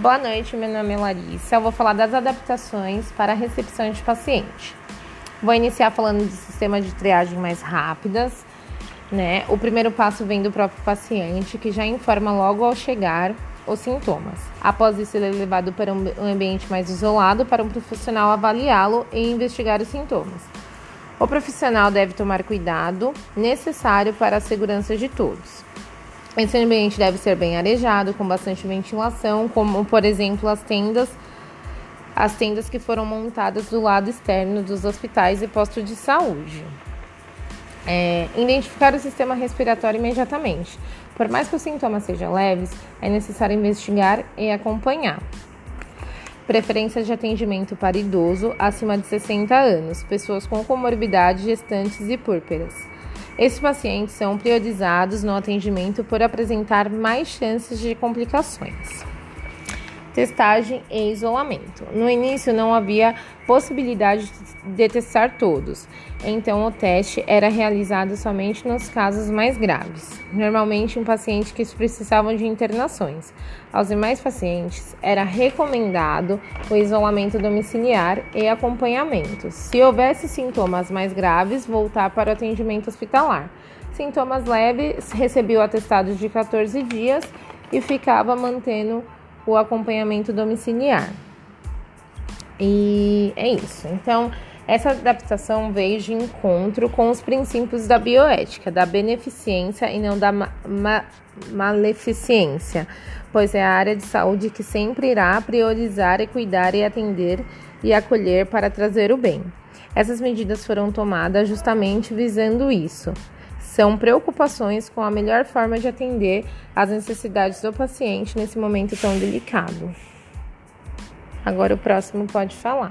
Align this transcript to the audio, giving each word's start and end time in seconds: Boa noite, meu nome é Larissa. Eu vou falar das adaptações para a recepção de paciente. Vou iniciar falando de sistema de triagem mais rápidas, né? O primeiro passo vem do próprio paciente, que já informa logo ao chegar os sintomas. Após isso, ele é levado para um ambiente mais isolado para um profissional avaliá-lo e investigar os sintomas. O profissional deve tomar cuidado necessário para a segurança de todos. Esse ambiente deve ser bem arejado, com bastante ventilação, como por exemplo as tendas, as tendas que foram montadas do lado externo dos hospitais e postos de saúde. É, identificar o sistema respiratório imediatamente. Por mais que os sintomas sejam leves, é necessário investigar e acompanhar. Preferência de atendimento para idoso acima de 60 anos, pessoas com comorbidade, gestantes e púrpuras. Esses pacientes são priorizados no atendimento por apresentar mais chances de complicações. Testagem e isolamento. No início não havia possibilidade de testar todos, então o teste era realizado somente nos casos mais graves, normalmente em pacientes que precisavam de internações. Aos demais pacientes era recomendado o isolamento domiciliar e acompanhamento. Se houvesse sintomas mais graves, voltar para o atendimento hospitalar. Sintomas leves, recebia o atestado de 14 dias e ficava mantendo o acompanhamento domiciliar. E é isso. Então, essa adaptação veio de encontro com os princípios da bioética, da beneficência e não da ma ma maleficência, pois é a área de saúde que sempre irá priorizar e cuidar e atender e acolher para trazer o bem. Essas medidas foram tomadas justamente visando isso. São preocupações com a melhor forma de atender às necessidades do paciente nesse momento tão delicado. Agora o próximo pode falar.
Boa 0.00 0.16
noite, 0.16 0.56
meu 0.56 0.70
nome 0.70 0.94
é 0.94 0.96
Larissa. 0.96 1.56
Eu 1.56 1.60
vou 1.60 1.70
falar 1.70 1.92
das 1.92 2.14
adaptações 2.14 3.12
para 3.12 3.32
a 3.32 3.34
recepção 3.34 3.90
de 3.90 4.00
paciente. 4.00 4.74
Vou 5.42 5.52
iniciar 5.52 5.90
falando 5.90 6.26
de 6.26 6.32
sistema 6.32 6.80
de 6.80 6.90
triagem 6.94 7.38
mais 7.38 7.60
rápidas, 7.60 8.46
né? 9.12 9.44
O 9.46 9.58
primeiro 9.58 9.90
passo 9.90 10.24
vem 10.24 10.40
do 10.40 10.50
próprio 10.50 10.82
paciente, 10.84 11.58
que 11.58 11.70
já 11.70 11.84
informa 11.84 12.32
logo 12.32 12.64
ao 12.64 12.74
chegar 12.74 13.34
os 13.66 13.78
sintomas. 13.80 14.38
Após 14.58 14.98
isso, 14.98 15.18
ele 15.18 15.26
é 15.26 15.32
levado 15.32 15.70
para 15.70 15.92
um 15.92 16.06
ambiente 16.18 16.66
mais 16.70 16.88
isolado 16.88 17.44
para 17.44 17.62
um 17.62 17.68
profissional 17.68 18.30
avaliá-lo 18.30 19.06
e 19.12 19.30
investigar 19.30 19.82
os 19.82 19.88
sintomas. 19.88 20.40
O 21.18 21.26
profissional 21.26 21.90
deve 21.90 22.14
tomar 22.14 22.42
cuidado 22.42 23.12
necessário 23.36 24.14
para 24.14 24.38
a 24.38 24.40
segurança 24.40 24.96
de 24.96 25.10
todos. 25.10 25.62
Esse 26.40 26.56
ambiente 26.56 26.96
deve 26.96 27.18
ser 27.18 27.36
bem 27.36 27.58
arejado, 27.58 28.14
com 28.14 28.26
bastante 28.26 28.66
ventilação, 28.66 29.46
como 29.46 29.84
por 29.84 30.06
exemplo 30.06 30.48
as 30.48 30.62
tendas, 30.62 31.10
as 32.16 32.34
tendas 32.34 32.66
que 32.70 32.78
foram 32.78 33.04
montadas 33.04 33.68
do 33.68 33.78
lado 33.78 34.08
externo 34.08 34.62
dos 34.62 34.86
hospitais 34.86 35.42
e 35.42 35.46
postos 35.46 35.84
de 35.84 35.94
saúde. 35.94 36.64
É, 37.86 38.26
identificar 38.38 38.94
o 38.94 38.98
sistema 38.98 39.34
respiratório 39.34 39.98
imediatamente. 39.98 40.78
Por 41.14 41.28
mais 41.28 41.46
que 41.46 41.56
os 41.56 41.60
sintomas 41.60 42.04
sejam 42.04 42.32
leves, 42.32 42.70
é 43.02 43.10
necessário 43.10 43.54
investigar 43.54 44.24
e 44.34 44.50
acompanhar. 44.50 45.22
Preferência 46.46 47.02
de 47.02 47.12
atendimento 47.12 47.76
para 47.76 47.98
idoso 47.98 48.54
acima 48.58 48.96
de 48.96 49.06
60 49.06 49.54
anos, 49.54 50.02
pessoas 50.04 50.46
com 50.46 50.64
comorbidade, 50.64 51.42
gestantes 51.42 52.08
e 52.08 52.16
púrpuras. 52.16 52.89
Esses 53.40 53.58
pacientes 53.58 54.14
são 54.16 54.36
priorizados 54.36 55.22
no 55.22 55.34
atendimento 55.34 56.04
por 56.04 56.22
apresentar 56.22 56.90
mais 56.90 57.26
chances 57.26 57.80
de 57.80 57.94
complicações. 57.94 59.02
Testagem 60.20 60.82
e 60.90 61.10
isolamento. 61.10 61.82
No 61.94 62.06
início 62.10 62.52
não 62.52 62.74
havia 62.74 63.14
possibilidade 63.46 64.30
de 64.66 64.86
testar 64.86 65.38
todos, 65.38 65.88
então 66.22 66.66
o 66.66 66.70
teste 66.70 67.24
era 67.26 67.48
realizado 67.48 68.14
somente 68.18 68.68
nos 68.68 68.90
casos 68.90 69.30
mais 69.30 69.56
graves, 69.56 70.20
normalmente 70.30 70.98
em 70.98 71.04
pacientes 71.04 71.52
que 71.52 71.64
precisavam 71.74 72.36
de 72.36 72.46
internações. 72.46 73.32
Aos 73.72 73.88
demais 73.88 74.20
pacientes 74.20 74.94
era 75.00 75.24
recomendado 75.24 76.38
o 76.70 76.76
isolamento 76.76 77.38
domiciliar 77.38 78.22
e 78.34 78.46
acompanhamento. 78.46 79.50
Se 79.50 79.80
houvesse 79.80 80.28
sintomas 80.28 80.90
mais 80.90 81.14
graves, 81.14 81.64
voltar 81.64 82.10
para 82.10 82.28
o 82.28 82.32
atendimento 82.34 82.88
hospitalar. 82.88 83.50
Sintomas 83.92 84.44
leves, 84.44 85.12
recebia 85.12 85.60
o 85.60 85.62
atestado 85.62 86.14
de 86.14 86.28
14 86.28 86.82
dias 86.82 87.24
e 87.72 87.80
ficava 87.80 88.36
mantendo 88.36 89.02
o 89.46 89.56
acompanhamento 89.56 90.32
domiciliar. 90.32 91.10
E 92.58 93.32
é 93.36 93.48
isso. 93.48 93.88
Então, 93.88 94.30
essa 94.68 94.90
adaptação 94.90 95.72
veio 95.72 95.98
de 95.98 96.12
encontro 96.12 96.88
com 96.88 97.10
os 97.10 97.20
princípios 97.20 97.86
da 97.86 97.98
bioética, 97.98 98.70
da 98.70 98.86
beneficência 98.86 99.90
e 99.90 99.98
não 99.98 100.18
da 100.18 100.30
ma 100.30 100.52
ma 100.64 101.04
maleficência, 101.50 102.86
pois 103.32 103.54
é 103.54 103.64
a 103.64 103.70
área 103.70 103.96
de 103.96 104.04
saúde 104.04 104.50
que 104.50 104.62
sempre 104.62 105.10
irá 105.10 105.40
priorizar 105.40 106.20
e 106.20 106.26
cuidar 106.26 106.74
e 106.74 106.84
atender 106.84 107.44
e 107.82 107.92
acolher 107.94 108.46
para 108.46 108.68
trazer 108.68 109.10
o 109.10 109.16
bem. 109.16 109.42
Essas 109.94 110.20
medidas 110.20 110.64
foram 110.64 110.92
tomadas 110.92 111.48
justamente 111.48 112.14
visando 112.14 112.70
isso. 112.70 113.12
São 113.70 113.96
preocupações 113.96 114.88
com 114.88 115.00
a 115.00 115.12
melhor 115.12 115.44
forma 115.44 115.78
de 115.78 115.86
atender 115.86 116.44
às 116.74 116.90
necessidades 116.90 117.62
do 117.62 117.72
paciente 117.72 118.36
nesse 118.36 118.58
momento 118.58 118.96
tão 118.96 119.16
delicado. 119.16 119.94
Agora 121.46 121.74
o 121.74 121.78
próximo 121.78 122.26
pode 122.26 122.56
falar. 122.56 122.90